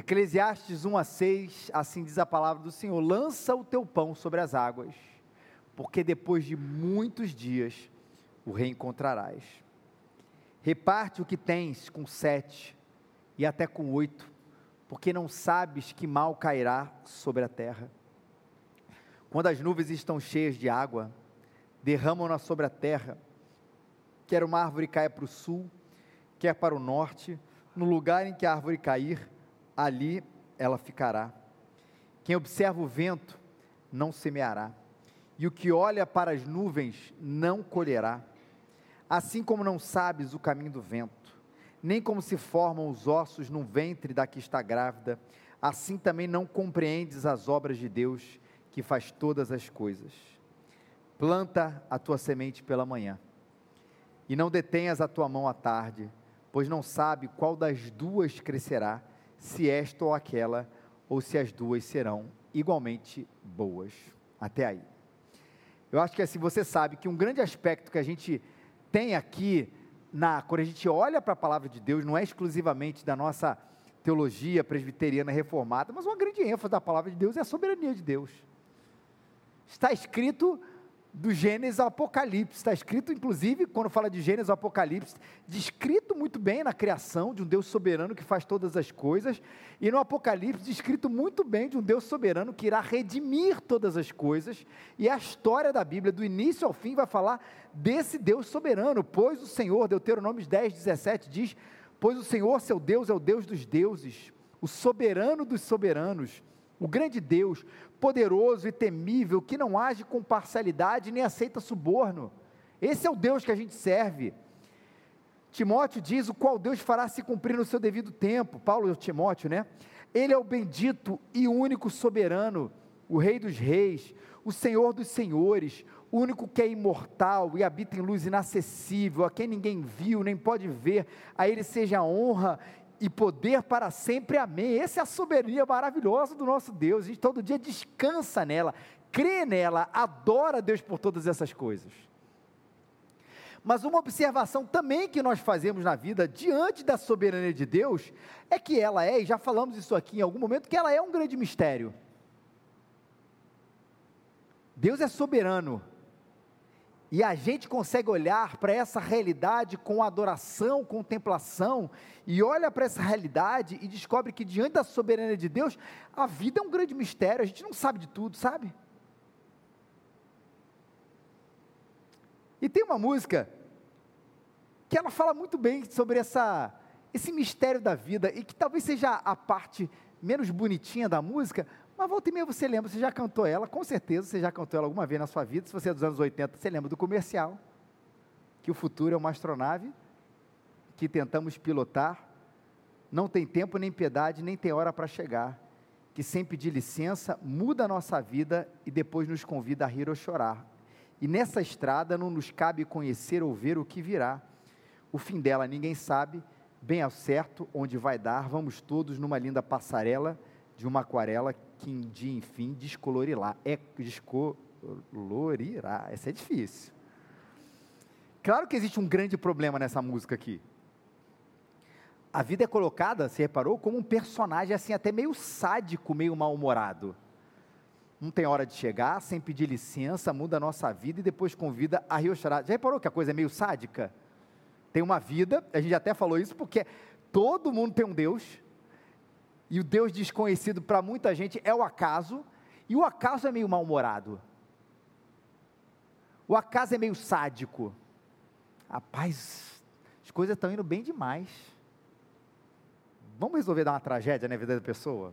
[0.00, 4.40] Eclesiastes 1 a 6, assim diz a palavra do Senhor: lança o teu pão sobre
[4.40, 4.94] as águas,
[5.76, 7.90] porque depois de muitos dias
[8.46, 9.44] o reencontrarás.
[10.62, 12.74] Reparte o que tens com sete
[13.36, 14.26] e até com oito,
[14.88, 17.90] porque não sabes que mal cairá sobre a terra.
[19.28, 21.12] Quando as nuvens estão cheias de água,
[21.82, 23.18] derramam-na sobre a terra,
[24.26, 25.70] quer uma árvore caia para o sul,
[26.38, 27.38] quer para o norte,
[27.76, 29.28] no lugar em que a árvore cair,
[29.84, 30.22] ali
[30.58, 31.32] ela ficará.
[32.22, 33.38] Quem observa o vento
[33.92, 34.70] não semeará,
[35.38, 38.22] e o que olha para as nuvens não colherá.
[39.08, 41.34] Assim como não sabes o caminho do vento,
[41.82, 45.18] nem como se formam os ossos no ventre da que está grávida,
[45.60, 48.38] assim também não compreendes as obras de Deus,
[48.70, 50.12] que faz todas as coisas.
[51.18, 53.18] Planta a tua semente pela manhã,
[54.28, 56.08] e não detenhas a tua mão à tarde,
[56.52, 59.02] pois não sabe qual das duas crescerá,
[59.40, 60.70] se esta ou aquela,
[61.08, 63.92] ou se as duas serão igualmente boas.
[64.38, 64.82] Até aí.
[65.90, 68.40] Eu acho que assim, você sabe que um grande aspecto que a gente
[68.92, 69.72] tem aqui,
[70.12, 73.58] na, quando a gente olha para a palavra de Deus, não é exclusivamente da nossa
[74.02, 78.02] teologia presbiteriana reformada, mas uma grande ênfase da palavra de Deus é a soberania de
[78.02, 78.30] Deus.
[79.66, 80.60] Está escrito
[81.12, 82.56] do Gênesis ao Apocalipse.
[82.56, 85.14] Está escrito, inclusive, quando fala de Gênesis ao Apocalipse,
[85.46, 89.42] descrito muito bem na criação de um Deus soberano que faz todas as coisas,
[89.80, 94.12] e no Apocalipse, descrito muito bem de um Deus soberano que irá redimir todas as
[94.12, 94.64] coisas,
[94.98, 99.42] e a história da Bíblia, do início ao fim, vai falar desse Deus soberano, pois
[99.42, 101.56] o Senhor, Deuteronômio 10, 17 diz:
[101.98, 106.42] Pois o Senhor, seu Deus, é o Deus dos deuses, o soberano dos soberanos
[106.80, 107.64] o grande Deus,
[108.00, 112.32] poderoso e temível, que não age com parcialidade nem aceita suborno.
[112.80, 114.32] Esse é o Deus que a gente serve.
[115.52, 118.58] Timóteo diz o qual Deus fará se cumprir no seu devido tempo.
[118.58, 119.66] Paulo e Timóteo, né?
[120.14, 122.72] Ele é o bendito e único soberano,
[123.08, 124.14] o Rei dos Reis,
[124.44, 129.30] o Senhor dos Senhores, o único que é imortal e habita em luz inacessível, a
[129.30, 132.58] quem ninguém viu nem pode ver, a Ele seja a honra
[133.00, 134.36] e poder para sempre.
[134.36, 134.78] Amém.
[134.78, 137.04] Essa é a soberania maravilhosa do nosso Deus.
[137.04, 138.74] A gente todo dia descansa nela,
[139.10, 141.92] crê nela, adora Deus por todas essas coisas.
[143.62, 148.12] Mas uma observação também que nós fazemos na vida diante da soberania de Deus
[148.48, 151.00] é que ela é, e já falamos isso aqui em algum momento, que ela é
[151.00, 151.92] um grande mistério.
[154.74, 155.82] Deus é soberano,
[157.10, 161.90] e a gente consegue olhar para essa realidade com adoração, contemplação,
[162.24, 165.76] e olha para essa realidade e descobre que diante da soberania de Deus,
[166.12, 168.72] a vida é um grande mistério, a gente não sabe de tudo, sabe?
[172.62, 173.48] E tem uma música
[174.88, 176.72] que ela fala muito bem sobre essa,
[177.12, 179.90] esse mistério da vida, e que talvez seja a parte
[180.22, 181.66] menos bonitinha da música,
[182.00, 184.78] mas volta e meia você lembra, você já cantou ela, com certeza você já cantou
[184.78, 185.66] ela alguma vez na sua vida.
[185.66, 187.58] Se você é dos anos 80, você lembra do comercial,
[188.62, 189.92] que o futuro é uma astronave
[190.96, 192.26] que tentamos pilotar,
[193.12, 195.60] não tem tempo nem piedade, nem tem hora para chegar,
[196.14, 200.14] que sem pedir licença muda a nossa vida e depois nos convida a rir ou
[200.14, 200.66] chorar.
[201.20, 204.40] E nessa estrada não nos cabe conhecer ou ver o que virá.
[205.12, 206.42] O fim dela ninguém sabe,
[206.80, 210.38] bem ao certo onde vai dar, vamos todos numa linda passarela
[210.80, 213.54] de uma aquarela que em dia, enfim, descolorirá.
[213.62, 214.48] É, descolorirá.
[216.10, 216.90] Essa é difícil.
[218.42, 220.58] Claro que existe um grande problema nessa música aqui.
[222.32, 227.14] A vida é colocada, você reparou, como um personagem assim, até meio sádico, meio mal-humorado.
[228.18, 232.02] Não tem hora de chegar, sem pedir licença, muda a nossa vida e depois convida
[232.08, 232.64] a rio chorar.
[232.64, 234.10] Já reparou que a coisa é meio sádica?
[234.94, 236.86] Tem uma vida, a gente até falou isso, porque
[237.30, 238.62] todo mundo tem um Deus,
[239.70, 242.44] e o Deus desconhecido para muita gente é o acaso,
[242.88, 244.40] e o acaso é meio mal-humorado.
[246.48, 247.94] O acaso é meio sádico.
[248.88, 249.80] Rapaz,
[250.24, 251.48] as coisas estão indo bem demais.
[253.38, 255.32] Vamos resolver dar uma tragédia na vida da pessoa?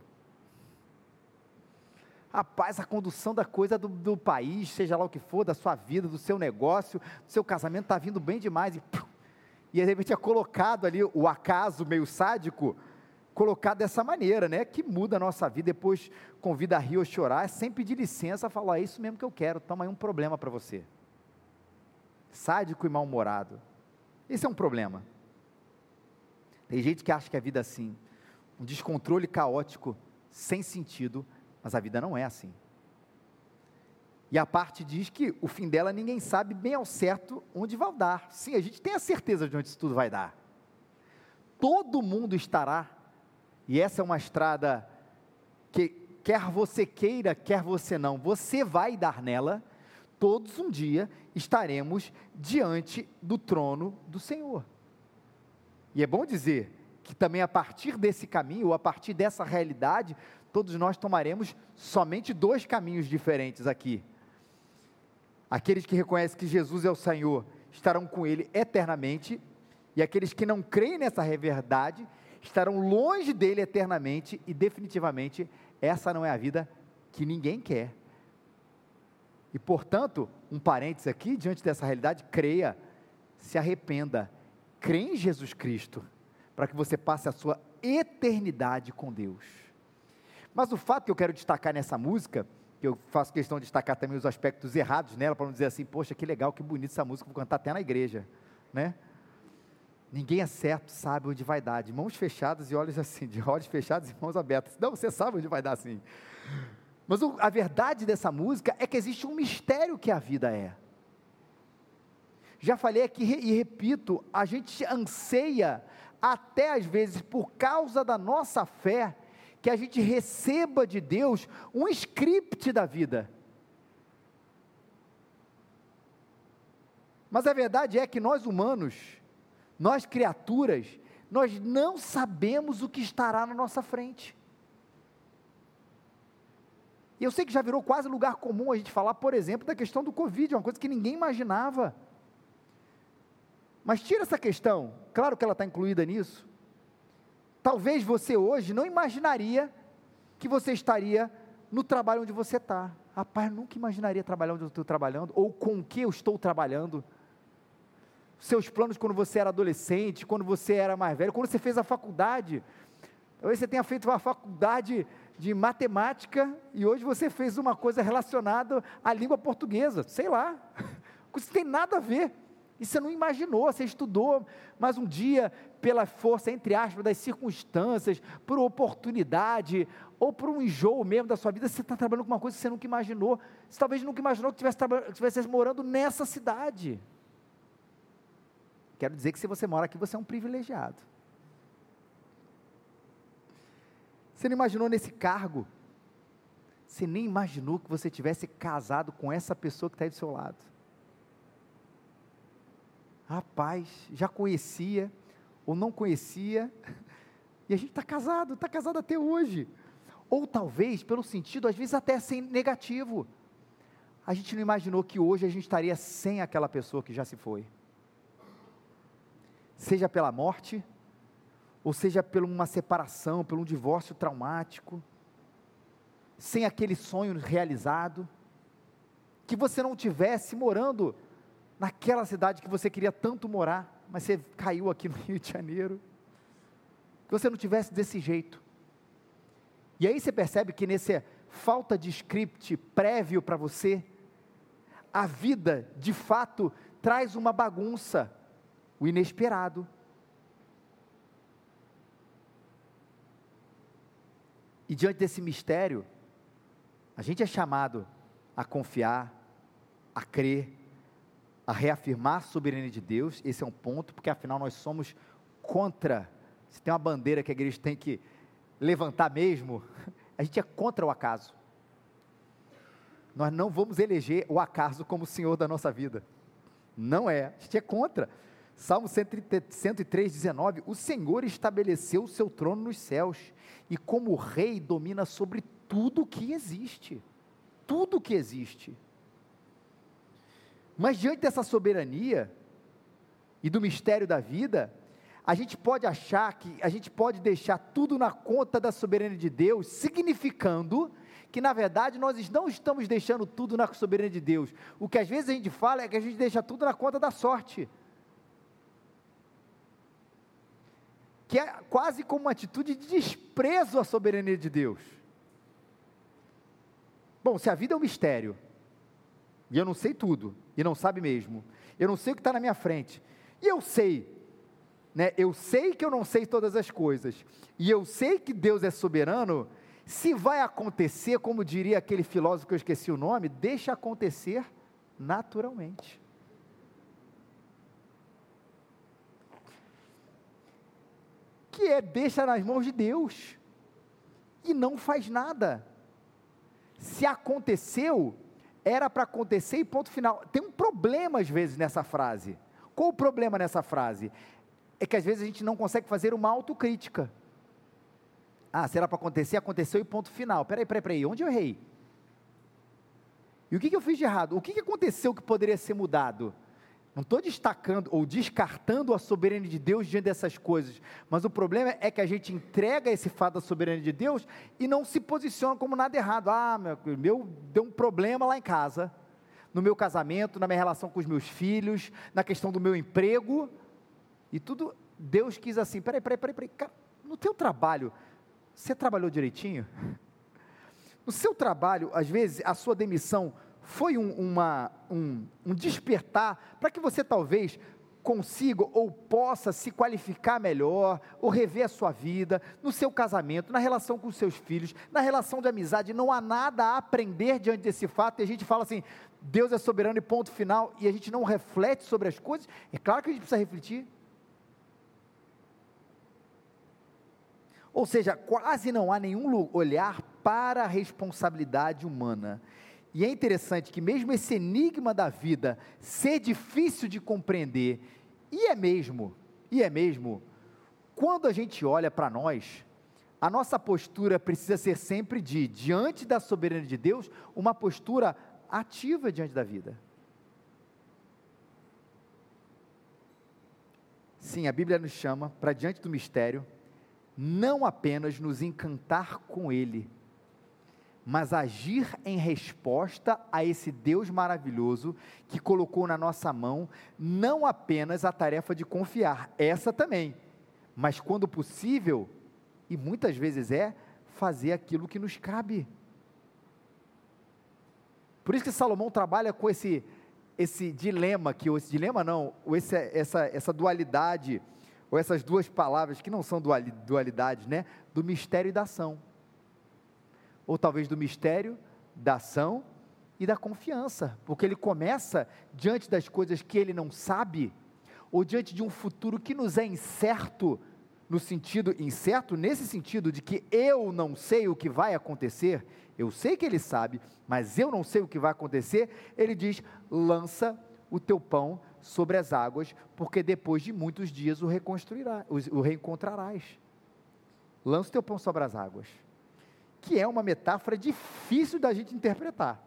[2.32, 5.74] Rapaz, a condução da coisa do, do, país, seja lá o que for, da sua
[5.74, 8.76] vida, do seu negócio, do seu casamento, está vindo bem demais.
[8.76, 8.82] E,
[9.72, 12.76] e de repente é colocado ali o acaso meio sádico
[13.38, 14.64] colocado dessa maneira, né?
[14.64, 18.80] Que muda a nossa vida, depois convida a rir ou chorar, sem pedir licença, falar,
[18.80, 20.84] é isso mesmo que eu quero, toma aí um problema para você.
[22.32, 23.60] Sádico e mal-humorado.
[24.28, 25.04] Esse é um problema.
[26.66, 27.96] Tem gente que acha que a vida é assim,
[28.58, 29.96] um descontrole caótico,
[30.32, 31.24] sem sentido,
[31.62, 32.52] mas a vida não é assim.
[34.32, 37.92] E a parte diz que o fim dela ninguém sabe bem ao certo onde vai
[37.92, 38.26] dar.
[38.32, 40.36] Sim, a gente tem a certeza de onde isso tudo vai dar.
[41.60, 42.97] Todo mundo estará
[43.68, 44.88] E essa é uma estrada
[45.70, 45.90] que,
[46.24, 49.62] quer você queira, quer você não, você vai dar nela,
[50.18, 54.64] todos um dia estaremos diante do trono do Senhor.
[55.94, 56.72] E é bom dizer
[57.02, 60.16] que também a partir desse caminho, ou a partir dessa realidade,
[60.52, 64.02] todos nós tomaremos somente dois caminhos diferentes aqui.
[65.50, 69.40] Aqueles que reconhecem que Jesus é o Senhor estarão com Ele eternamente,
[69.96, 72.06] e aqueles que não creem nessa verdade
[72.42, 75.48] estarão longe dele eternamente, e definitivamente
[75.80, 76.68] essa não é a vida
[77.12, 77.94] que ninguém quer.
[79.52, 82.76] E portanto, um parênteses aqui, diante dessa realidade, creia,
[83.38, 84.30] se arrependa,
[84.78, 86.04] crê em Jesus Cristo,
[86.54, 89.44] para que você passe a sua eternidade com Deus.
[90.54, 92.46] Mas o fato que eu quero destacar nessa música,
[92.80, 95.84] que eu faço questão de destacar também os aspectos errados nela, para não dizer assim,
[95.84, 98.26] poxa, que legal, que bonito essa música, vou cantar até na igreja,
[98.72, 98.94] né?
[100.10, 103.66] Ninguém é certo, sabe onde vai dar, de mãos fechadas e olhos assim, de olhos
[103.66, 104.76] fechados e mãos abertas.
[104.78, 106.00] Não, você sabe onde vai dar assim.
[107.06, 110.74] Mas o, a verdade dessa música é que existe um mistério que a vida é.
[112.58, 115.84] Já falei aqui e repito, a gente anseia,
[116.20, 119.16] até às vezes por causa da nossa fé,
[119.60, 123.30] que a gente receba de Deus um script da vida.
[127.30, 129.17] Mas a verdade é que nós humanos,
[129.78, 130.86] nós criaturas,
[131.30, 134.36] nós não sabemos o que estará na nossa frente.
[137.20, 139.74] E eu sei que já virou quase lugar comum a gente falar, por exemplo, da
[139.74, 141.94] questão do Covid, uma coisa que ninguém imaginava.
[143.84, 146.46] Mas tira essa questão, claro que ela está incluída nisso.
[147.62, 149.72] Talvez você hoje não imaginaria
[150.38, 151.30] que você estaria
[151.70, 152.92] no trabalho onde você está.
[153.14, 157.04] Rapaz, nunca imaginaria trabalhar onde eu estou trabalhando, ou com o que eu estou trabalhando.
[158.38, 161.82] Seus planos quando você era adolescente, quando você era mais velho, quando você fez a
[161.82, 162.62] faculdade.
[163.40, 165.06] Talvez você tenha feito uma faculdade
[165.38, 170.56] de matemática e hoje você fez uma coisa relacionada à língua portuguesa, sei lá,
[171.36, 172.32] isso tem nada a ver,
[172.80, 174.44] e você não imaginou, você estudou,
[174.78, 179.86] mas um dia, pela força, entre aspas, das circunstâncias, por oportunidade,
[180.18, 182.60] ou por um enjoo mesmo da sua vida, você está trabalhando com uma coisa que
[182.60, 183.38] você nunca imaginou,
[183.68, 187.00] você talvez nunca imaginou que estivesse morando nessa cidade,
[188.98, 190.96] quero dizer que se você mora aqui, você é um privilegiado,
[194.38, 195.66] Você não imaginou nesse cargo?
[196.86, 200.30] Você nem imaginou que você tivesse casado com essa pessoa que está aí do seu
[200.30, 200.56] lado.
[203.26, 205.10] Rapaz, já conhecia
[205.66, 206.72] ou não conhecia,
[207.68, 209.66] e a gente está casado, está casado até hoje.
[210.30, 213.26] Ou talvez, pelo sentido, às vezes até sem negativo.
[214.24, 217.34] A gente não imaginou que hoje a gente estaria sem aquela pessoa que já se
[217.34, 217.66] foi.
[219.78, 220.84] Seja pela morte,
[221.82, 225.02] ou seja por uma separação, por um divórcio traumático,
[226.36, 228.28] sem aquele sonho realizado,
[229.46, 231.14] que você não tivesse morando
[231.78, 235.98] naquela cidade que você queria tanto morar, mas você caiu aqui no Rio de Janeiro,
[237.26, 238.60] que você não tivesse desse jeito.
[239.98, 244.04] E aí você percebe que nessa falta de script prévio para você,
[245.12, 248.30] a vida de fato traz uma bagunça,
[248.98, 249.86] o inesperado
[254.88, 256.04] E diante desse mistério,
[257.14, 258.06] a gente é chamado
[258.56, 259.32] a confiar,
[260.14, 260.72] a crer,
[261.66, 263.42] a reafirmar a soberania de Deus.
[263.44, 265.14] Esse é um ponto, porque afinal nós somos
[265.60, 266.28] contra.
[266.70, 268.18] Se tem uma bandeira que a igreja tem que
[268.80, 269.82] levantar mesmo,
[270.38, 271.54] a gente é contra o acaso.
[273.36, 276.24] Nós não vamos eleger o acaso como senhor da nossa vida.
[276.96, 278.28] Não é, a gente é contra.
[278.78, 283.36] Salmo 103, 19: O Senhor estabeleceu o seu trono nos céus,
[283.90, 287.20] e como rei domina sobre tudo que existe.
[287.88, 288.96] Tudo que existe.
[290.96, 292.50] Mas diante dessa soberania
[293.64, 294.94] e do mistério da vida,
[295.44, 299.50] a gente pode achar que a gente pode deixar tudo na conta da soberania de
[299.50, 301.10] Deus, significando
[301.50, 304.72] que na verdade nós não estamos deixando tudo na soberania de Deus.
[305.00, 307.18] O que às vezes a gente fala é que a gente deixa tudo na conta
[307.18, 307.88] da sorte.
[311.48, 315.00] Que é quase como uma atitude de desprezo à soberania de Deus.
[317.42, 318.54] Bom, se a vida é um mistério,
[319.70, 321.64] e eu não sei tudo, e não sabe mesmo,
[321.98, 323.22] eu não sei o que está na minha frente,
[323.62, 324.30] e eu sei,
[325.14, 327.34] né, eu sei que eu não sei todas as coisas,
[327.78, 329.66] e eu sei que Deus é soberano,
[330.04, 334.64] se vai acontecer, como diria aquele filósofo que eu esqueci o nome, deixa acontecer
[335.18, 336.20] naturalmente.
[341.78, 343.56] Que é deixa nas mãos de Deus.
[344.64, 345.86] e não faz nada.
[346.98, 348.34] Se aconteceu,
[348.84, 350.44] era para acontecer e ponto final.
[350.52, 352.58] Tem um problema às vezes nessa frase.
[352.94, 354.32] Qual o problema nessa frase?
[354.98, 357.30] É que às vezes a gente não consegue fazer uma autocrítica.
[358.72, 360.64] Ah, se era para acontecer, aconteceu e ponto final.
[360.64, 361.78] Peraí, peraí, peraí, onde eu errei?
[363.70, 364.56] E o que, que eu fiz de errado?
[364.56, 366.52] O que, que aconteceu que poderia ser mudado?
[367.18, 371.96] Não estou destacando ou descartando a soberania de Deus diante dessas coisas, mas o problema
[371.98, 374.46] é que a gente entrega esse fato da soberania de Deus
[374.78, 376.48] e não se posiciona como nada errado.
[376.48, 379.12] Ah, meu, meu deu um problema lá em casa,
[379.74, 383.68] no meu casamento, na minha relação com os meus filhos, na questão do meu emprego,
[384.52, 386.92] e tudo, Deus quis assim, peraí, peraí, peraí, peraí, cara,
[387.24, 388.12] no teu trabalho,
[388.76, 389.84] você trabalhou direitinho?
[391.26, 393.52] No seu trabalho, às vezes, a sua demissão
[393.88, 397.80] foi um, uma, um, um despertar para que você talvez
[398.22, 403.78] consiga ou possa se qualificar melhor, ou rever a sua vida, no seu casamento, na
[403.78, 408.06] relação com seus filhos, na relação de amizade, não há nada a aprender diante desse
[408.06, 409.02] fato, e a gente fala assim,
[409.40, 412.98] Deus é soberano e ponto final, e a gente não reflete sobre as coisas, é
[412.98, 414.06] claro que a gente precisa refletir.
[417.94, 422.60] Ou seja, quase não há nenhum olhar para a responsabilidade humana.
[423.14, 428.00] E é interessante que, mesmo esse enigma da vida ser difícil de compreender,
[428.52, 429.34] e é mesmo,
[429.70, 430.42] e é mesmo,
[431.14, 432.84] quando a gente olha para nós,
[433.40, 438.36] a nossa postura precisa ser sempre de, diante da soberania de Deus, uma postura
[438.68, 439.98] ativa diante da vida.
[444.38, 446.64] Sim, a Bíblia nos chama para diante do mistério
[447.40, 450.10] não apenas nos encantar com Ele,
[451.30, 455.14] mas agir em resposta a esse Deus maravilhoso
[455.46, 460.34] que colocou na nossa mão não apenas a tarefa de confiar, essa também,
[460.96, 462.26] mas quando possível,
[462.88, 463.94] e muitas vezes é,
[464.36, 465.86] fazer aquilo que nos cabe.
[468.42, 470.02] Por isso que Salomão trabalha com esse,
[470.56, 474.62] esse dilema, que esse dilema não, esse, essa, essa dualidade
[475.10, 477.84] ou essas duas palavras que não são dualidades, né?
[478.14, 479.27] Do mistério e da ação.
[480.68, 481.76] Ou talvez do mistério,
[482.14, 482.84] da ação
[483.40, 487.72] e da confiança, porque ele começa diante das coisas que ele não sabe,
[488.30, 490.78] ou diante de um futuro que nos é incerto,
[491.28, 495.84] no sentido incerto, nesse sentido de que eu não sei o que vai acontecer,
[496.18, 499.82] eu sei que ele sabe, mas eu não sei o que vai acontecer, ele diz:
[500.10, 500.78] lança
[501.10, 506.78] o teu pão sobre as águas, porque depois de muitos dias o reconstruirá, o reencontrarás.
[507.84, 509.06] Lança o teu pão sobre as águas.
[510.00, 512.82] Que é uma metáfora difícil da gente interpretar.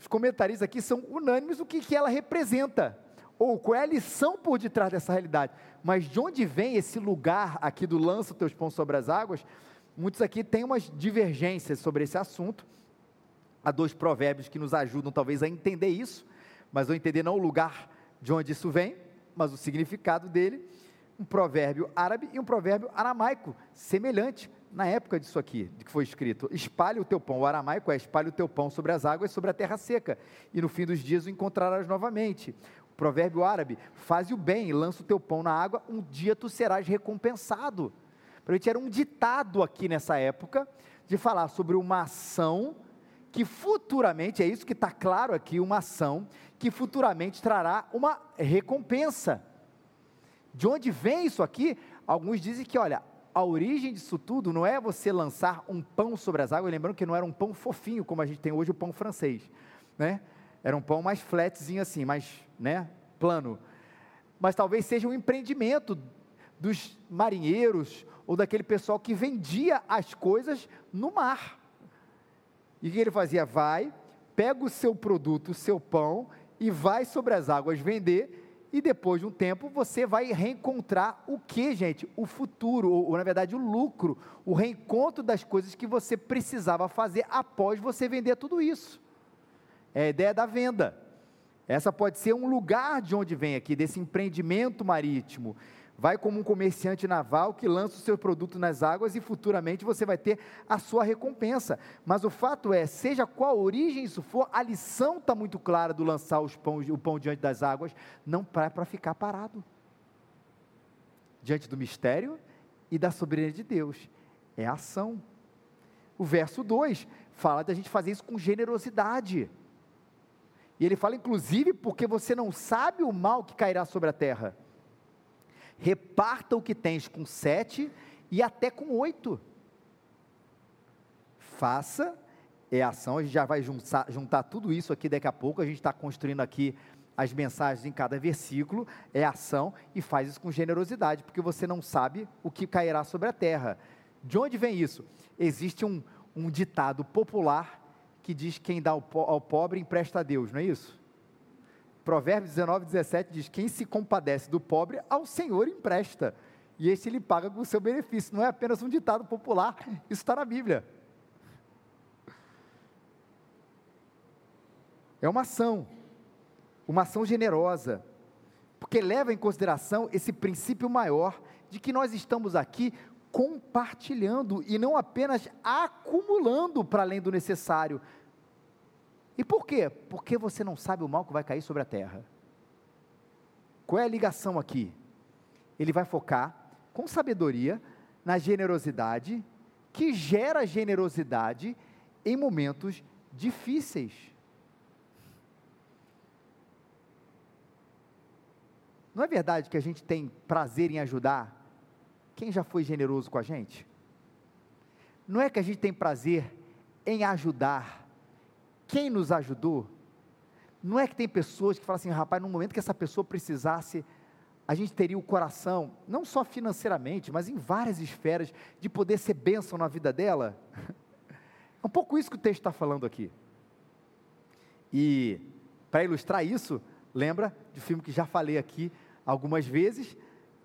[0.00, 2.98] Os comentaristas aqui são unânimes o que, que ela representa,
[3.38, 5.52] ou qual é a lição por detrás dessa realidade.
[5.82, 9.44] Mas de onde vem esse lugar aqui do lança teus pães sobre as águas?
[9.96, 12.66] Muitos aqui têm umas divergências sobre esse assunto.
[13.64, 16.24] Há dois provérbios que nos ajudam talvez a entender isso
[16.72, 17.90] mas vou entender não o lugar
[18.20, 18.96] de onde isso vem,
[19.34, 20.68] mas o significado dele.
[21.18, 26.04] Um provérbio árabe e um provérbio aramaico, semelhante na época disso aqui, de que foi
[26.04, 27.40] escrito: espalhe o teu pão.
[27.40, 30.18] O aramaico é espalhe o teu pão sobre as águas, sobre a terra seca,
[30.52, 32.54] e no fim dos dias o encontrarás novamente.
[32.90, 36.48] O provérbio árabe: faze o bem, lança o teu pão na água, um dia tu
[36.48, 37.92] serás recompensado.
[38.44, 40.68] Para a gente era um ditado aqui nessa época
[41.06, 42.76] de falar sobre uma ação
[43.32, 46.26] que futuramente, é isso que está claro aqui, uma ação
[46.58, 49.42] que futuramente trará uma recompensa.
[50.54, 51.76] De onde vem isso aqui?
[52.06, 53.02] Alguns dizem que, olha,
[53.36, 57.04] a origem disso tudo não é você lançar um pão sobre as águas, lembrando que
[57.04, 59.42] não era um pão fofinho como a gente tem hoje o pão francês,
[59.98, 60.22] né?
[60.64, 62.88] Era um pão mais flatzinho assim, mais, né,
[63.18, 63.58] plano.
[64.40, 65.98] Mas talvez seja um empreendimento
[66.58, 71.60] dos marinheiros ou daquele pessoal que vendia as coisas no mar.
[72.80, 73.44] E o que ele fazia?
[73.44, 73.92] Vai,
[74.34, 76.26] pega o seu produto, o seu pão
[76.58, 78.45] e vai sobre as águas vender,
[78.76, 82.06] e depois de um tempo você vai reencontrar o que, gente?
[82.14, 86.86] O futuro, ou, ou, na verdade o lucro, o reencontro das coisas que você precisava
[86.86, 89.00] fazer após você vender tudo isso.
[89.94, 90.94] É a ideia da venda.
[91.66, 95.56] Essa pode ser um lugar de onde vem aqui, desse empreendimento marítimo.
[95.98, 100.04] Vai como um comerciante naval que lança o seu produto nas águas e futuramente você
[100.04, 100.38] vai ter
[100.68, 101.78] a sua recompensa.
[102.04, 106.04] Mas o fato é, seja qual origem isso for, a lição está muito clara do
[106.04, 107.94] lançar pão, o pão diante das águas,
[108.26, 109.64] não para ficar parado.
[111.42, 112.38] Diante do mistério
[112.90, 114.10] e da soberania de Deus.
[114.54, 115.22] É ação.
[116.18, 119.50] O verso 2 fala da gente fazer isso com generosidade.
[120.78, 124.54] E ele fala, inclusive, porque você não sabe o mal que cairá sobre a terra
[125.78, 127.90] reparta o que tens com sete
[128.30, 129.40] e até com oito.
[131.38, 132.16] Faça
[132.70, 135.66] é ação, a gente já vai juntar, juntar tudo isso aqui daqui a pouco, a
[135.66, 136.74] gente está construindo aqui
[137.16, 141.80] as mensagens em cada versículo, é ação e faz isso com generosidade, porque você não
[141.80, 143.78] sabe o que cairá sobre a terra.
[144.22, 145.04] De onde vem isso?
[145.38, 146.02] Existe um,
[146.34, 147.80] um ditado popular
[148.22, 150.98] que diz: quem dá ao, ao pobre empresta a Deus, não é isso?
[152.06, 156.32] Provérbios 19, 17 diz: Quem se compadece do pobre, ao Senhor empresta,
[156.78, 158.32] e esse ele paga com o seu benefício.
[158.32, 159.76] Não é apenas um ditado popular,
[160.08, 160.84] isso está na Bíblia.
[165.20, 165.84] É uma ação,
[166.86, 168.04] uma ação generosa,
[168.78, 172.94] porque leva em consideração esse princípio maior de que nós estamos aqui
[173.32, 178.00] compartilhando e não apenas acumulando para além do necessário.
[179.36, 179.90] E por quê?
[179.90, 182.24] Porque você não sabe o mal que vai cair sobre a terra.
[183.86, 184.92] Qual é a ligação aqui?
[185.78, 186.54] Ele vai focar
[186.92, 187.80] com sabedoria
[188.24, 189.44] na generosidade
[189.92, 191.76] que gera generosidade
[192.24, 193.02] em momentos
[193.32, 194.12] difíceis.
[199.14, 201.56] Não é verdade que a gente tem prazer em ajudar
[202.36, 203.86] quem já foi generoso com a gente?
[205.26, 206.54] Não é que a gente tem prazer
[207.06, 208.05] em ajudar
[208.86, 209.86] quem nos ajudou?
[210.82, 214.04] Não é que tem pessoas que falam assim, rapaz, no momento que essa pessoa precisasse,
[214.68, 219.34] a gente teria o coração, não só financeiramente, mas em várias esferas, de poder ser
[219.34, 220.56] bênção na vida dela?
[221.82, 223.30] É um pouco isso que o texto está falando aqui.
[224.92, 225.40] E,
[225.88, 226.82] para ilustrar isso,
[227.14, 228.90] lembra de filme que já falei aqui
[229.24, 230.16] algumas vezes,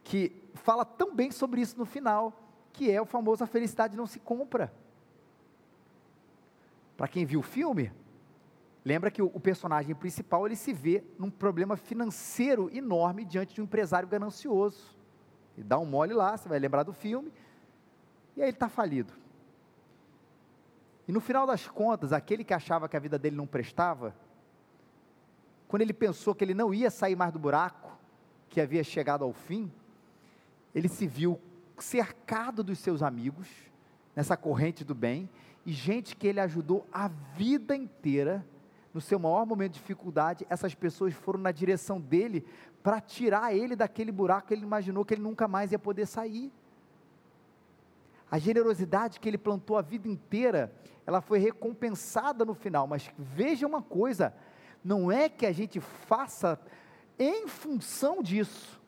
[0.03, 2.33] que fala tão bem sobre isso no final,
[2.73, 4.73] que é o famoso A Felicidade Não Se Compra.
[6.97, 7.91] Para quem viu o filme,
[8.83, 13.65] lembra que o, personagem principal ele se vê num problema financeiro enorme diante de um
[13.65, 14.95] empresário ganancioso.
[15.57, 17.31] Ele dá um mole lá, você vai lembrar do filme,
[18.35, 19.13] e aí ele está falido.
[21.07, 24.15] E no final das contas, aquele que achava que a vida dele não prestava,
[25.67, 27.97] quando ele pensou que ele não ia sair mais do buraco,
[28.49, 29.71] que havia chegado ao fim,
[30.73, 31.39] ele se viu
[31.77, 33.47] cercado dos seus amigos,
[34.15, 35.29] nessa corrente do bem,
[35.65, 38.45] e gente que ele ajudou a vida inteira,
[38.93, 42.45] no seu maior momento de dificuldade, essas pessoas foram na direção dele
[42.83, 46.51] para tirar ele daquele buraco que ele imaginou que ele nunca mais ia poder sair.
[48.29, 50.73] A generosidade que ele plantou a vida inteira,
[51.05, 54.33] ela foi recompensada no final, mas veja uma coisa,
[54.83, 56.59] não é que a gente faça
[57.19, 58.79] em função disso,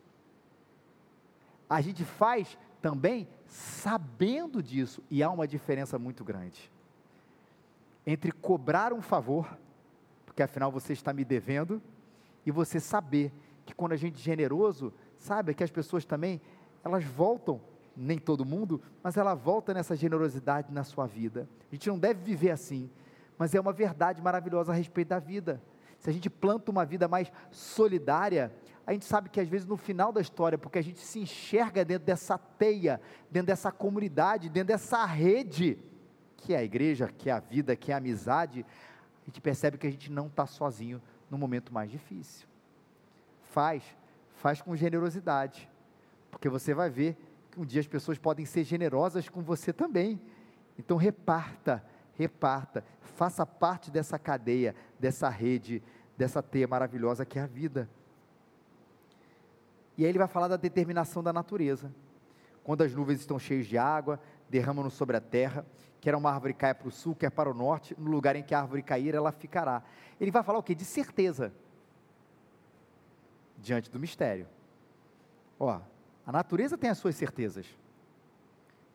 [1.70, 6.72] a gente faz também sabendo disso, e há uma diferença muito grande
[8.06, 9.58] entre cobrar um favor,
[10.34, 11.80] porque afinal você está me devendo,
[12.44, 13.32] e você saber
[13.64, 16.42] que quando a gente é generoso, sabe que as pessoas também,
[16.84, 17.62] elas voltam,
[17.96, 21.48] nem todo mundo, mas ela volta nessa generosidade na sua vida.
[21.72, 22.90] A gente não deve viver assim,
[23.38, 25.62] mas é uma verdade maravilhosa a respeito da vida.
[26.00, 28.52] Se a gente planta uma vida mais solidária,
[28.88, 31.86] a gente sabe que às vezes no final da história, porque a gente se enxerga
[31.86, 35.78] dentro dessa teia, dentro dessa comunidade, dentro dessa rede,
[36.38, 38.66] que é a igreja, que é a vida, que é a amizade,
[39.24, 42.46] a gente percebe que a gente não está sozinho no momento mais difícil.
[43.52, 43.84] Faz,
[44.36, 45.70] faz com generosidade,
[46.30, 47.18] porque você vai ver
[47.50, 50.22] que um dia as pessoas podem ser generosas com você também.
[50.78, 51.84] Então reparta,
[52.16, 55.82] reparta, faça parte dessa cadeia, dessa rede,
[56.18, 57.90] dessa teia maravilhosa que é a vida.
[59.98, 61.94] E aí ele vai falar da determinação da natureza.
[62.64, 65.66] Quando as nuvens estão cheias de água, derramam sobre a terra,
[66.04, 68.54] quer uma árvore caia para o sul, quer para o norte, no lugar em que
[68.54, 69.82] a árvore cair, ela ficará.
[70.20, 70.76] Ele vai falar o que?
[70.76, 71.54] De certeza.
[73.58, 74.46] Diante do mistério.
[75.58, 75.80] Ó,
[76.26, 77.66] a natureza tem as suas certezas.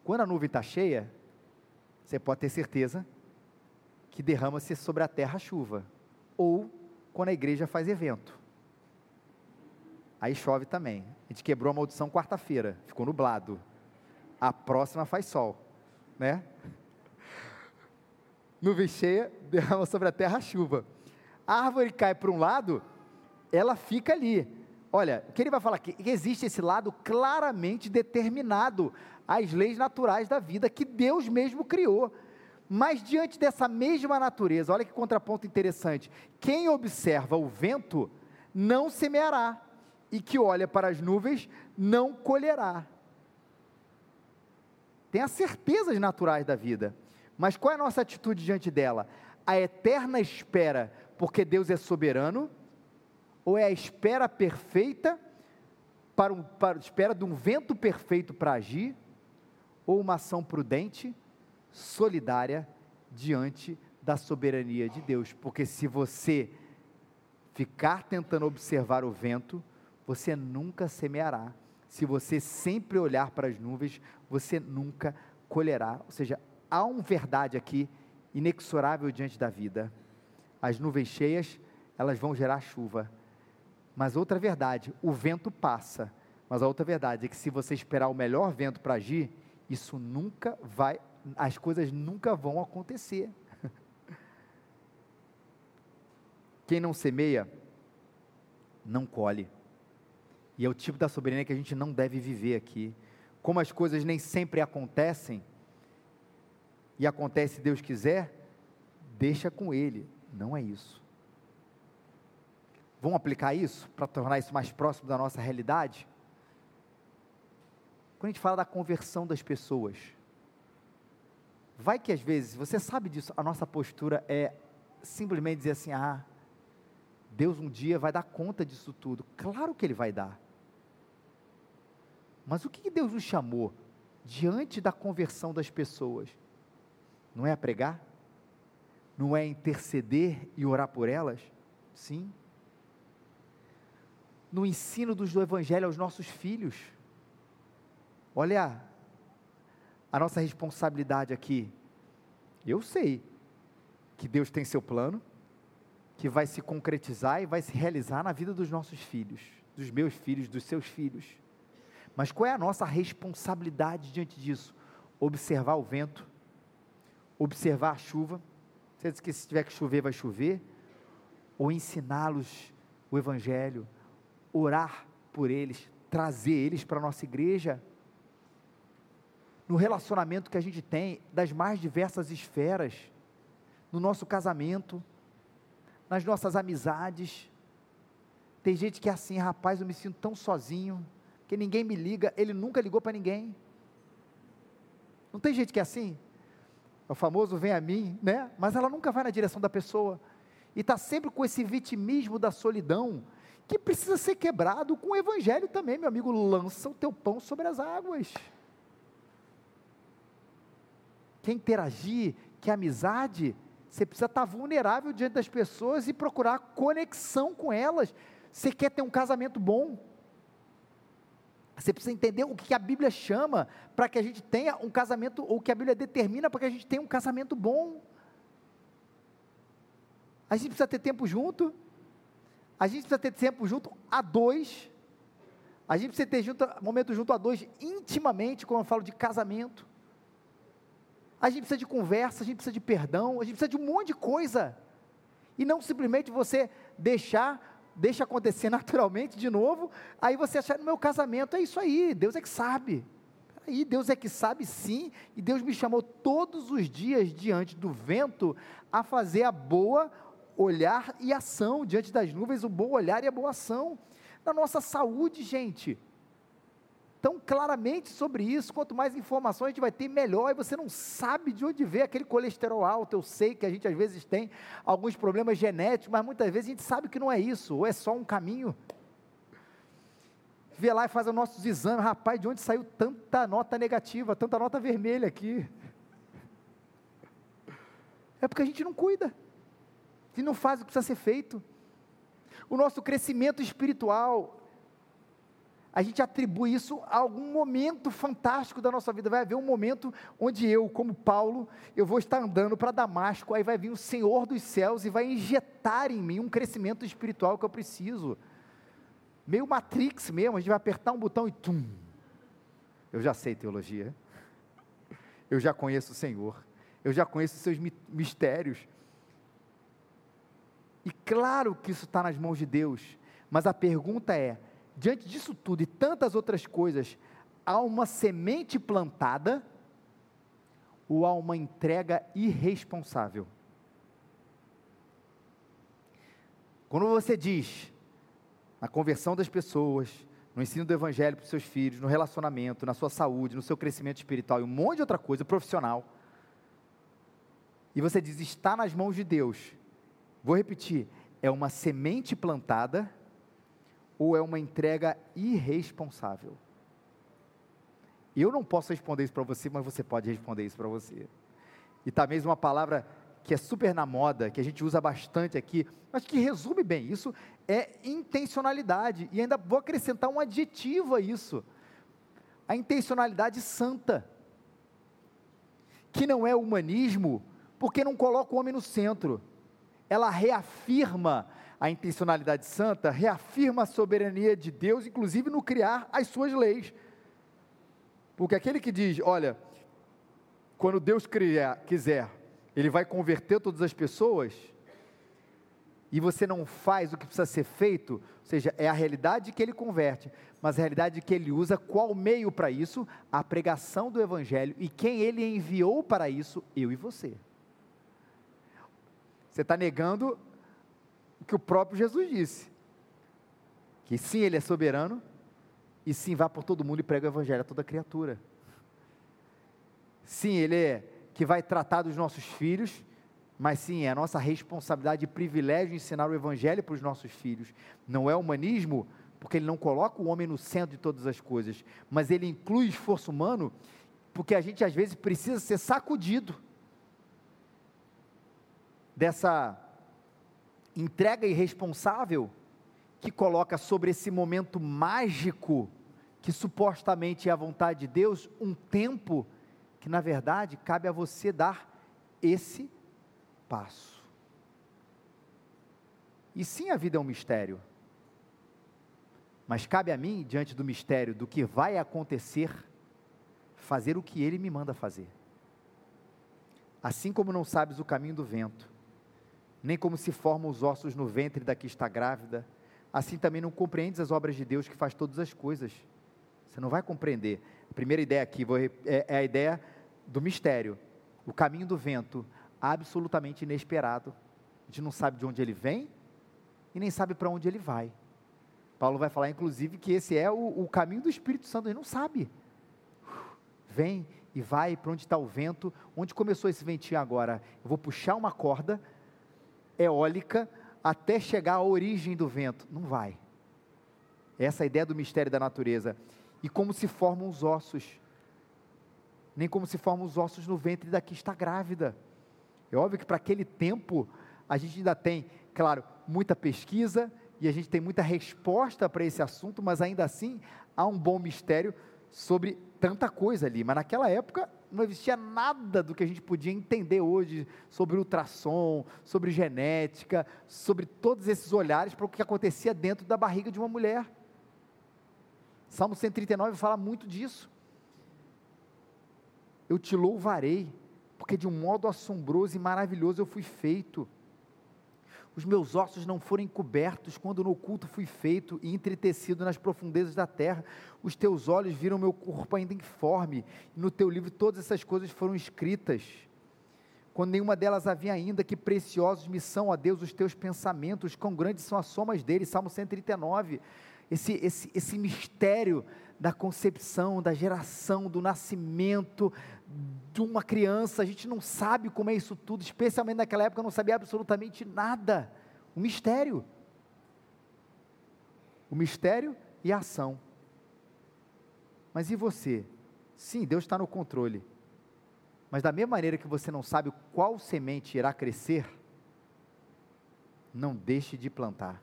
[0.05, 1.11] Quando a nuvem está cheia,
[2.05, 3.07] você pode ter certeza
[4.11, 5.87] que derrama-se sobre a terra a chuva.
[6.37, 6.71] Ou
[7.15, 8.39] quando a igreja faz evento.
[10.21, 11.07] Aí chove também.
[11.25, 13.59] A gente quebrou a maldição quarta-feira, ficou nublado.
[14.39, 15.59] A próxima faz sol,
[16.19, 16.45] né?
[18.61, 20.85] Nuvem cheia, derrama sobre a terra a chuva.
[21.47, 22.83] A árvore cai para um lado,
[23.53, 24.47] ela fica ali.
[24.93, 25.95] Olha, o que ele vai falar aqui?
[26.05, 28.93] Existe esse lado claramente determinado
[29.27, 32.13] às leis naturais da vida que Deus mesmo criou.
[32.69, 36.11] Mas diante dessa mesma natureza, olha que contraponto interessante.
[36.39, 38.11] Quem observa o vento
[38.55, 39.63] não semeará,
[40.11, 42.87] e que olha para as nuvens não colherá.
[45.11, 46.95] Tem as certezas naturais da vida,
[47.39, 49.09] mas qual é a nossa atitude diante dela?
[49.47, 52.51] A eterna espera, porque Deus é soberano,
[53.45, 55.19] ou é a espera perfeita,
[56.17, 58.95] para, um, para espera de um vento perfeito para agir,
[59.87, 61.15] ou uma ação prudente,
[61.71, 62.69] solidária
[63.13, 66.51] diante da soberania de Deus, porque se você
[67.55, 69.63] ficar tentando observar o vento,
[70.07, 71.53] você nunca semeará.
[71.89, 75.15] Se você sempre olhar para as nuvens, você nunca
[75.49, 76.01] colherá.
[76.05, 76.39] Ou seja,
[76.71, 77.89] há uma verdade aqui
[78.35, 79.93] inexorável diante da vida.
[80.61, 81.59] As nuvens cheias,
[81.97, 83.11] elas vão gerar chuva.
[83.95, 86.13] Mas outra verdade, o vento passa.
[86.49, 89.31] Mas a outra verdade é que se você esperar o melhor vento para agir,
[89.69, 90.99] isso nunca vai,
[91.37, 93.31] as coisas nunca vão acontecer.
[96.67, 97.49] Quem não semeia,
[98.85, 99.49] não colhe.
[100.57, 102.95] E é o tipo da soberania que a gente não deve viver aqui.
[103.43, 105.43] Como as coisas nem sempre acontecem,
[106.99, 108.33] e acontece se Deus quiser,
[109.19, 110.09] deixa com Ele.
[110.33, 111.03] Não é isso.
[113.01, 116.07] Vamos aplicar isso para tornar isso mais próximo da nossa realidade?
[118.19, 119.97] Quando a gente fala da conversão das pessoas,
[121.79, 124.53] vai que às vezes, você sabe disso, a nossa postura é
[125.01, 126.25] simplesmente dizer assim: ah,
[127.31, 129.25] Deus um dia vai dar conta disso tudo.
[129.37, 130.39] Claro que Ele vai dar.
[132.45, 133.73] Mas o que Deus nos chamou
[134.25, 136.29] diante da conversão das pessoas?
[137.39, 138.01] Não é a pregar?
[139.17, 141.41] Não é interceder e orar por elas?
[141.95, 142.33] Sim.
[144.53, 146.75] No ensino do Evangelho aos nossos filhos.
[148.35, 148.83] Olha
[150.11, 151.71] a nossa responsabilidade aqui.
[152.67, 153.23] Eu sei
[154.17, 155.23] que Deus tem seu plano,
[156.17, 159.41] que vai se concretizar e vai se realizar na vida dos nossos filhos,
[159.77, 161.25] dos meus filhos, dos seus filhos.
[162.17, 164.75] Mas qual é a nossa responsabilidade diante disso?
[165.21, 166.27] Observar o vento,
[167.39, 168.41] observar a chuva.
[168.97, 170.61] Você diz que se tiver que chover, vai chover.
[171.57, 172.73] Ou ensiná-los
[173.11, 173.87] o Evangelho,
[174.53, 177.83] orar por eles, trazer eles para a nossa igreja.
[179.69, 182.95] No relacionamento que a gente tem, das mais diversas esferas,
[183.93, 185.03] no nosso casamento,
[186.09, 187.51] nas nossas amizades.
[188.63, 191.05] Tem gente que é assim, rapaz, eu me sinto tão sozinho,
[191.47, 193.55] que ninguém me liga, ele nunca ligou para ninguém.
[195.33, 196.19] Não tem gente que é assim?
[197.09, 198.51] O famoso vem a mim, né?
[198.59, 200.21] Mas ela nunca vai na direção da pessoa.
[200.77, 203.25] E está sempre com esse vitimismo da solidão,
[203.67, 206.31] que precisa ser quebrado com o evangelho também, meu amigo.
[206.31, 208.33] Lança o teu pão sobre as águas.
[211.43, 213.57] Quer interagir, quer amizade,
[213.91, 218.15] você precisa estar vulnerável diante das pessoas e procurar conexão com elas.
[218.53, 219.99] Você quer ter um casamento bom.
[221.79, 225.43] Você precisa entender o que a Bíblia chama para que a gente tenha um casamento,
[225.43, 228.03] ou o que a Bíblia determina para que a gente tenha um casamento bom.
[230.51, 231.73] A gente precisa ter tempo junto.
[232.81, 234.91] A gente precisa ter tempo junto a dois.
[235.89, 239.87] A gente precisa ter junto, momento junto a dois intimamente, quando eu falo de casamento.
[241.41, 243.85] A gente precisa de conversa, a gente precisa de perdão, a gente precisa de um
[243.87, 244.77] monte de coisa.
[245.57, 250.97] E não simplesmente você deixar, deixa acontecer naturalmente de novo, aí você achar no meu
[250.97, 253.05] casamento, é isso aí, Deus é que sabe.
[253.67, 257.91] Aí Deus é que sabe sim, e Deus me chamou todos os dias diante do
[257.91, 258.57] vento
[258.91, 260.11] a fazer a boa
[260.57, 263.99] olhar e ação diante das nuvens, o bom olhar e a boa ação.
[264.45, 265.99] Na nossa saúde, gente,
[267.21, 268.73] tão claramente sobre isso.
[268.73, 270.51] Quanto mais informações a gente vai ter, melhor.
[270.51, 273.15] E você não sabe de onde vem aquele colesterol alto.
[273.15, 274.51] Eu sei que a gente às vezes tem
[274.85, 277.93] alguns problemas genéticos, mas muitas vezes a gente sabe que não é isso, ou é
[277.93, 278.75] só um caminho.
[280.77, 282.05] Vê lá e faz os nossos exames.
[282.05, 285.69] Rapaz, de onde saiu tanta nota negativa, tanta nota vermelha aqui?
[288.41, 289.35] É porque a gente não cuida.
[290.35, 291.61] Gente não faz o que precisa ser feito.
[292.71, 294.61] O nosso crescimento espiritual,
[295.99, 299.29] a gente atribui isso a algum momento fantástico da nossa vida.
[299.29, 303.65] Vai haver um momento onde eu, como Paulo, eu vou estar andando para Damasco, aí
[303.65, 307.65] vai vir o Senhor dos céus e vai injetar em mim um crescimento espiritual que
[307.65, 308.39] eu preciso.
[309.45, 311.85] Meio Matrix mesmo, a gente vai apertar um botão e tum.
[313.13, 314.15] Eu já sei teologia.
[315.51, 316.65] Eu já conheço o Senhor.
[317.03, 317.77] Eu já conheço os seus
[318.09, 318.79] mistérios.
[321.05, 323.19] E claro que isso está nas mãos de Deus.
[323.51, 324.61] Mas a pergunta é:
[324.99, 327.17] diante disso tudo e tantas outras coisas,
[327.65, 329.63] há uma semente plantada
[331.09, 333.47] ou há uma entrega irresponsável?
[336.89, 337.93] Quando você diz,
[338.81, 340.11] na conversão das pessoas,
[340.57, 343.77] no ensino do evangelho para os seus filhos, no relacionamento, na sua saúde, no seu
[343.77, 346.05] crescimento espiritual e um monte de outra coisa, profissional,
[347.95, 349.73] e você diz, está nas mãos de Deus,
[350.43, 351.07] vou repetir,
[351.43, 353.11] é uma semente plantada
[354.19, 356.57] ou é uma entrega irresponsável?
[358.37, 361.27] Eu não posso responder isso para você, mas você pode responder isso para você.
[362.07, 363.07] e talvez uma palavra
[363.45, 367.11] que é super na moda, que a gente usa bastante aqui, mas que resume bem
[367.11, 367.35] isso,
[367.67, 369.29] é intencionalidade.
[369.33, 371.65] E ainda vou acrescentar um adjetivo a isso:
[372.67, 374.29] a intencionalidade santa,
[376.13, 377.43] que não é humanismo,
[377.79, 379.41] porque não coloca o homem no centro.
[380.11, 381.47] Ela reafirma
[381.81, 386.93] a intencionalidade santa, reafirma a soberania de Deus, inclusive no criar as suas leis.
[388.37, 389.57] Porque aquele que diz, olha,
[390.77, 392.29] quando Deus criar, quiser,
[392.75, 394.55] Ele vai converter todas as pessoas,
[396.11, 399.63] e você não faz o que precisa ser feito, ou seja, é a realidade que
[399.63, 403.07] Ele converte, mas a realidade que Ele usa, qual meio para isso?
[403.31, 406.65] A pregação do Evangelho, e quem Ele enviou para isso?
[406.75, 407.35] Eu e você.
[409.51, 410.39] Você está negando
[411.41, 412.71] o que o próprio Jesus disse.
[414.05, 415.23] Que sim, Ele é soberano,
[416.05, 418.39] e sim, vá por todo mundo e prega o Evangelho a toda criatura.
[420.25, 423.05] Sim, Ele é que vai tratar dos nossos filhos,
[423.59, 427.73] mas sim, é a nossa responsabilidade e privilégio ensinar o Evangelho para os nossos filhos.
[428.07, 429.07] Não é humanismo,
[429.39, 432.89] porque ele não coloca o homem no centro de todas as coisas, mas ele inclui
[432.89, 433.73] esforço humano,
[434.33, 436.55] porque a gente às vezes precisa ser sacudido
[439.17, 439.77] dessa
[441.03, 442.51] entrega irresponsável
[443.21, 445.89] que coloca sobre esse momento mágico,
[446.43, 449.47] que supostamente é a vontade de Deus, um tempo
[450.01, 451.89] que na verdade cabe a você dar
[452.43, 452.91] esse
[453.69, 454.25] passo.
[456.55, 457.81] E sim, a vida é um mistério.
[459.69, 462.73] Mas cabe a mim, diante do mistério do que vai acontecer,
[463.77, 465.29] fazer o que ele me manda fazer.
[467.01, 468.89] Assim como não sabes o caminho do vento,
[469.83, 472.67] nem como se formam os ossos no ventre da que está grávida,
[473.13, 475.93] assim também não compreendes as obras de Deus que faz todas as coisas.
[476.71, 477.61] Você não vai compreender.
[477.91, 478.67] A primeira ideia aqui
[479.05, 479.81] é, é a ideia
[480.27, 480.99] do mistério,
[481.47, 482.45] o caminho do vento,
[482.81, 484.35] absolutamente inesperado.
[484.85, 486.09] A gente não sabe de onde ele vem
[486.95, 488.13] e nem sabe para onde ele vai.
[488.99, 492.05] Paulo vai falar, inclusive, que esse é o, o caminho do Espírito Santo, ele não
[492.05, 492.51] sabe.
[493.89, 497.63] Vem e vai para onde está o vento, onde começou esse ventinho agora.
[497.85, 499.01] Eu vou puxar uma corda
[499.99, 500.69] eólica
[501.03, 502.87] até chegar à origem do vento.
[502.91, 503.39] Não vai.
[504.59, 506.17] Essa é a ideia do mistério da natureza.
[506.63, 508.21] E como se formam os ossos.
[509.57, 512.17] Nem como se formam os ossos no ventre da que está grávida.
[512.91, 514.29] É óbvio que para aquele tempo
[514.69, 517.31] a gente ainda tem, claro, muita pesquisa
[517.61, 520.61] e a gente tem muita resposta para esse assunto, mas ainda assim
[520.97, 521.95] há um bom mistério
[522.31, 523.83] sobre tanta coisa ali.
[523.83, 529.05] Mas naquela época não existia nada do que a gente podia entender hoje sobre ultrassom,
[529.25, 533.89] sobre genética, sobre todos esses olhares para o que acontecia dentro da barriga de uma
[533.89, 534.31] mulher.
[535.89, 537.71] Salmo 139 fala muito disso.
[539.89, 540.93] Eu te louvarei,
[541.39, 544.29] porque de um modo assombroso e maravilhoso eu fui feito.
[545.59, 550.33] Os meus ossos não foram encobertos quando no oculto fui feito e entretecido nas profundezas
[550.33, 550.85] da terra.
[551.21, 553.65] Os teus olhos viram meu corpo ainda informe,
[553.97, 556.23] no teu livro todas essas coisas foram escritas.
[557.35, 561.57] Quando nenhuma delas havia ainda, que preciosos me são, a Deus, os teus pensamentos, quão
[561.57, 562.69] grandes são as somas deles.
[562.69, 563.81] Salmo 139.
[564.31, 566.05] Esse, esse, esse mistério
[566.39, 569.53] da concepção, da geração, do nascimento
[570.33, 573.91] de uma criança, a gente não sabe como é isso tudo, especialmente naquela época, não
[573.91, 575.51] sabia absolutamente nada.
[575.97, 576.65] Um mistério.
[578.91, 580.39] O mistério e a ação.
[582.13, 582.85] Mas e você?
[583.37, 584.65] Sim, Deus está no controle.
[585.71, 588.89] Mas da mesma maneira que você não sabe qual semente irá crescer,
[590.73, 592.03] não deixe de plantar.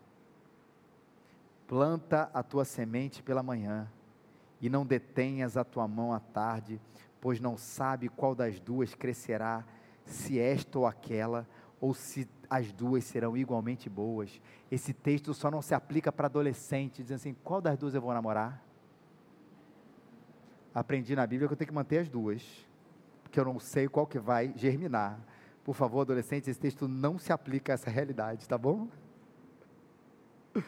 [1.67, 3.91] Planta a tua semente pela manhã
[4.62, 6.80] e não detenhas a tua mão à tarde,
[7.19, 9.65] pois não sabe qual das duas crescerá,
[10.06, 11.47] se esta ou aquela,
[11.80, 14.41] ou se as duas serão igualmente boas.
[14.71, 18.13] Esse texto só não se aplica para adolescente, dizendo assim: qual das duas eu vou
[18.13, 18.63] namorar?
[20.73, 22.43] Aprendi na Bíblia que eu tenho que manter as duas,
[23.23, 25.19] porque eu não sei qual que vai germinar.
[25.63, 28.88] Por favor, adolescentes, esse texto não se aplica a essa realidade, tá bom?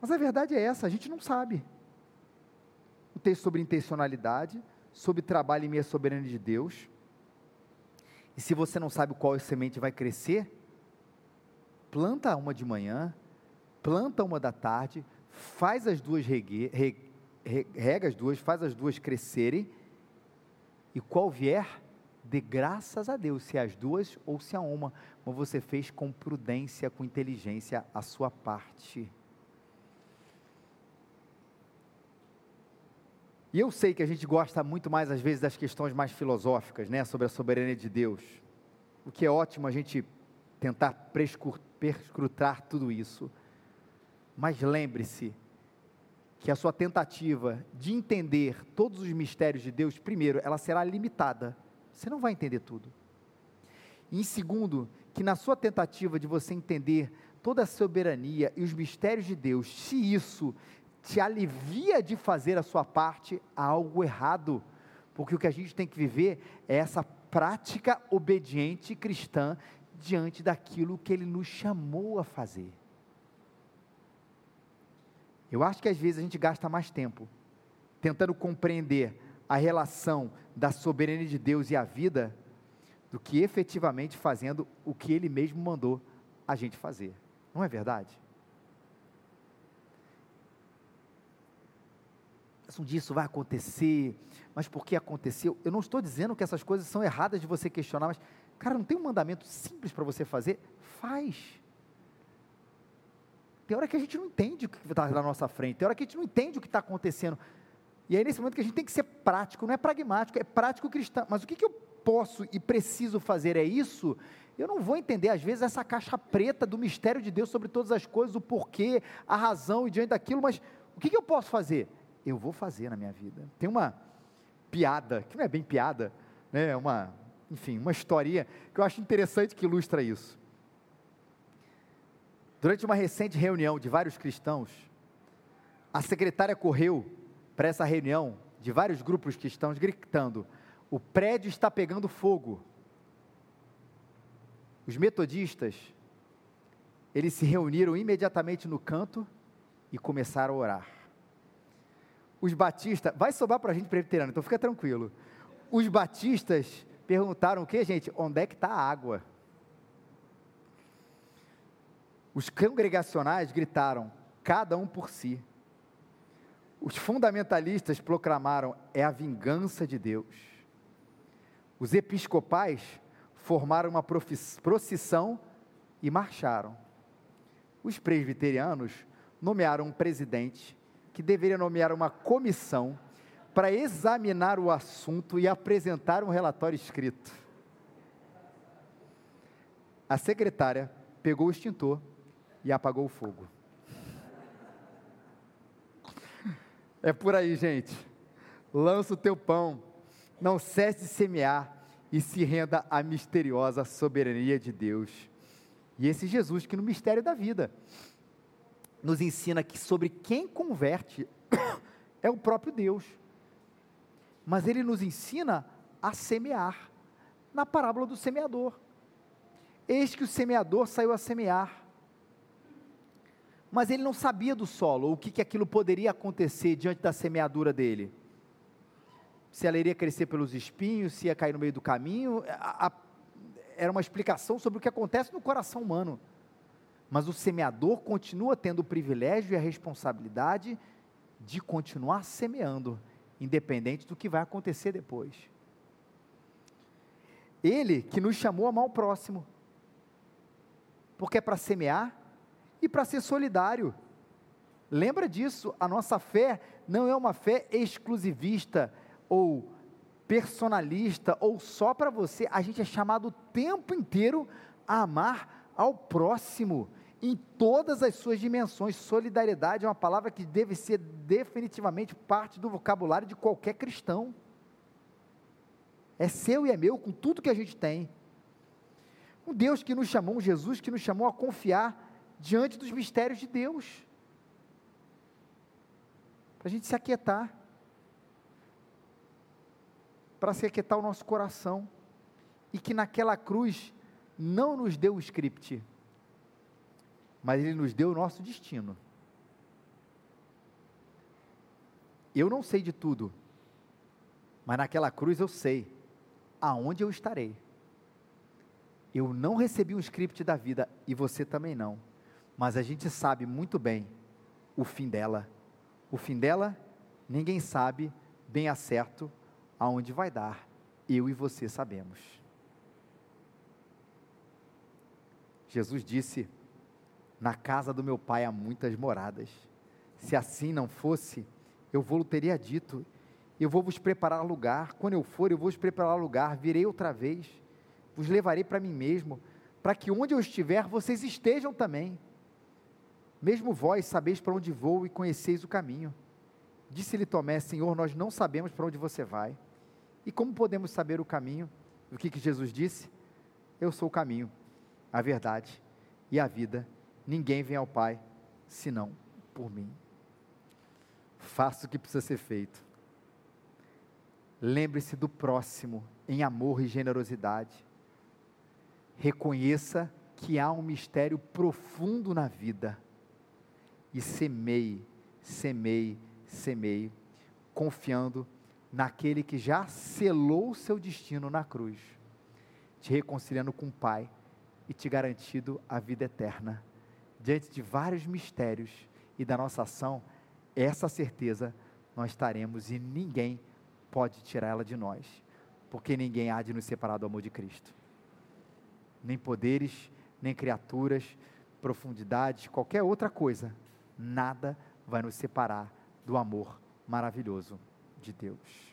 [0.00, 1.64] Mas a verdade é essa, a gente não sabe.
[3.22, 6.88] Texto sobre intencionalidade, sobre trabalho e meia soberania de Deus.
[8.36, 10.50] E se você não sabe qual semente vai crescer,
[11.90, 13.14] planta uma de manhã,
[13.82, 16.70] planta uma da tarde, faz as duas regue,
[17.74, 19.68] rega as duas, faz as duas crescerem,
[20.94, 21.80] e qual vier,
[22.24, 24.92] dê graças a Deus, se as duas ou se a uma,
[25.24, 29.10] mas você fez com prudência, com inteligência a sua parte.
[33.52, 36.88] E eu sei que a gente gosta muito mais, às vezes, das questões mais filosóficas,
[36.88, 38.22] né, sobre a soberania de Deus.
[39.04, 40.04] O que é ótimo a gente
[40.58, 43.30] tentar prescrutar tudo isso.
[44.36, 45.34] Mas lembre-se
[46.40, 51.56] que a sua tentativa de entender todos os mistérios de Deus, primeiro, ela será limitada.
[51.92, 52.90] Você não vai entender tudo.
[54.10, 57.12] E em segundo, que na sua tentativa de você entender
[57.42, 60.54] toda a soberania e os mistérios de Deus, se isso
[61.02, 64.62] te alivia de fazer a sua parte, há algo errado.
[65.14, 69.56] Porque o que a gente tem que viver é essa prática obediente cristã
[69.94, 72.72] diante daquilo que ele nos chamou a fazer.
[75.50, 77.28] Eu acho que às vezes a gente gasta mais tempo
[78.00, 79.14] tentando compreender
[79.48, 82.34] a relação da soberania de Deus e a vida
[83.10, 86.00] do que efetivamente fazendo o que ele mesmo mandou
[86.48, 87.14] a gente fazer.
[87.54, 88.18] Não é verdade?
[92.80, 94.14] Um dia isso vai acontecer,
[94.54, 95.56] mas por que aconteceu?
[95.64, 98.20] Eu não estou dizendo que essas coisas são erradas de você questionar, mas,
[98.58, 100.58] cara, não tem um mandamento simples para você fazer?
[101.00, 101.60] Faz.
[103.66, 105.94] Tem hora que a gente não entende o que está na nossa frente, tem hora
[105.94, 107.38] que a gente não entende o que está acontecendo.
[108.08, 110.44] E aí, nesse momento que a gente tem que ser prático, não é pragmático, é
[110.44, 111.26] prático cristão.
[111.28, 114.16] Mas o que, que eu posso e preciso fazer é isso?
[114.58, 117.90] Eu não vou entender, às vezes, essa caixa preta do mistério de Deus sobre todas
[117.90, 120.60] as coisas, o porquê, a razão e diante daquilo, mas
[120.96, 121.88] o que, que eu posso fazer?
[122.24, 123.48] Eu vou fazer na minha vida.
[123.58, 123.94] Tem uma
[124.70, 126.12] piada, que não é bem piada,
[126.52, 126.68] né?
[126.68, 127.12] É uma,
[127.50, 130.38] enfim, uma historinha que eu acho interessante que ilustra isso.
[132.60, 134.70] Durante uma recente reunião de vários cristãos,
[135.92, 137.04] a secretária correu
[137.56, 140.46] para essa reunião de vários grupos cristãos gritando:
[140.90, 142.62] "O prédio está pegando fogo".
[144.86, 145.76] Os metodistas
[147.14, 149.26] eles se reuniram imediatamente no canto
[149.92, 151.01] e começaram a orar
[152.42, 155.12] os batistas, vai sobrar para a gente presbiteriano, então fica tranquilo.
[155.70, 158.12] Os batistas perguntaram o que, gente?
[158.16, 159.22] Onde é que está a água?
[162.34, 164.10] Os congregacionais gritaram,
[164.42, 165.40] cada um por si.
[166.80, 170.34] Os fundamentalistas proclamaram, é a vingança de Deus.
[171.78, 172.82] Os episcopais
[173.36, 175.38] formaram uma procissão
[176.02, 176.76] e marcharam.
[177.84, 178.92] Os presbiterianos
[179.40, 180.76] nomearam um presidente
[181.12, 182.98] que deveria nomear uma comissão
[183.54, 187.30] para examinar o assunto e apresentar um relatório escrito.
[190.08, 190.90] A secretária
[191.22, 192.00] pegou o extintor
[192.64, 193.46] e apagou o fogo.
[197.02, 197.92] É por aí, gente.
[198.72, 199.82] Lança o teu pão,
[200.40, 201.76] não cesse de semear
[202.10, 205.10] e se renda à misteriosa soberania de Deus.
[205.98, 207.70] E esse Jesus que no mistério da vida
[209.02, 211.28] nos ensina que sobre quem converte
[212.22, 213.04] é o próprio Deus.
[214.46, 215.66] Mas ele nos ensina
[216.00, 216.90] a semear,
[217.52, 218.78] na parábola do semeador.
[219.86, 221.82] Eis que o semeador saiu a semear.
[223.70, 227.72] Mas ele não sabia do solo, o que, que aquilo poderia acontecer diante da semeadura
[227.72, 228.12] dele.
[229.50, 232.44] Se ela iria crescer pelos espinhos, se ia cair no meio do caminho.
[232.48, 232.92] A, a,
[233.76, 236.20] era uma explicação sobre o que acontece no coração humano
[237.12, 240.78] mas o semeador continua tendo o privilégio e a responsabilidade
[241.38, 242.98] de continuar semeando,
[243.38, 245.34] independente do que vai acontecer depois.
[247.62, 249.46] Ele que nos chamou a amar o próximo,
[251.18, 252.16] porque é para semear
[252.80, 253.94] e para ser solidário.
[254.90, 258.90] Lembra disso, a nossa fé não é uma fé exclusivista
[259.28, 259.70] ou
[260.26, 264.48] personalista ou só para você, a gente é chamado o tempo inteiro
[264.88, 266.88] a amar ao próximo
[267.22, 268.96] em todas as suas dimensões.
[268.96, 274.34] Solidariedade é uma palavra que deve ser definitivamente parte do vocabulário de qualquer cristão.
[276.18, 278.10] É seu e é meu com tudo que a gente tem.
[279.46, 283.38] Um Deus que nos chamou, um Jesus que nos chamou a confiar diante dos mistérios
[283.38, 284.04] de Deus.
[286.58, 287.54] Para a gente se aquietar.
[290.40, 291.88] Para se aquietar o nosso coração.
[292.72, 293.92] E que naquela cruz
[294.36, 295.82] não nos deu o script
[297.42, 298.96] mas Ele nos deu o nosso destino.
[302.34, 303.32] Eu não sei de tudo,
[304.64, 305.86] mas naquela cruz eu sei
[306.60, 307.56] aonde eu estarei.
[309.14, 311.98] Eu não recebi um script da vida e você também não,
[312.56, 314.06] mas a gente sabe muito bem
[314.76, 315.48] o fim dela.
[316.10, 316.76] O fim dela,
[317.28, 318.12] ninguém sabe
[318.48, 319.30] bem a certo
[319.78, 320.66] aonde vai dar.
[321.08, 322.18] Eu e você sabemos.
[325.68, 326.48] Jesus disse
[327.42, 329.50] na casa do meu pai há muitas moradas.
[330.16, 331.44] Se assim não fosse,
[331.92, 333.04] eu vou teria dito,
[333.58, 334.92] eu vou vos preparar lugar.
[334.92, 336.56] Quando eu for, eu vou vos preparar lugar.
[336.56, 337.50] Virei outra vez,
[338.16, 339.40] vos levarei para mim mesmo,
[339.82, 342.16] para que onde eu estiver, vocês estejam também.
[343.42, 346.14] Mesmo vós sabeis para onde vou e conheceis o caminho.
[346.88, 349.58] Disse-lhe Tomé: Senhor, nós não sabemos para onde você vai.
[350.24, 351.68] E como podemos saber o caminho?
[352.12, 353.10] O que, que Jesus disse?
[353.80, 354.48] Eu sou o caminho,
[355.12, 355.82] a verdade
[356.30, 356.86] e a vida.
[357.26, 358.20] Ninguém vem ao Pai
[358.66, 359.12] senão
[359.54, 359.90] por mim.
[361.38, 362.82] Faça o que precisa ser feito.
[364.60, 367.84] Lembre-se do próximo em amor e generosidade.
[369.16, 372.98] Reconheça que há um mistério profundo na vida.
[374.14, 375.04] E semeie,
[375.40, 377.12] semeie, semeie,
[377.74, 378.46] confiando
[378.92, 381.98] naquele que já selou o seu destino na cruz,
[383.00, 384.28] te reconciliando com o Pai
[384.88, 386.82] e te garantido a vida eterna.
[387.42, 388.90] Diante de vários mistérios
[389.38, 390.22] e da nossa ação,
[390.76, 391.74] essa certeza
[392.16, 393.58] nós estaremos e ninguém
[394.10, 395.42] pode tirar ela de nós,
[395.90, 397.92] porque ninguém há de nos separar do amor de Cristo.
[399.24, 401.36] Nem poderes, nem criaturas,
[401.80, 403.74] profundidades, qualquer outra coisa,
[404.16, 404.76] nada
[405.06, 405.92] vai nos separar
[406.24, 407.78] do amor maravilhoso
[408.20, 408.91] de Deus.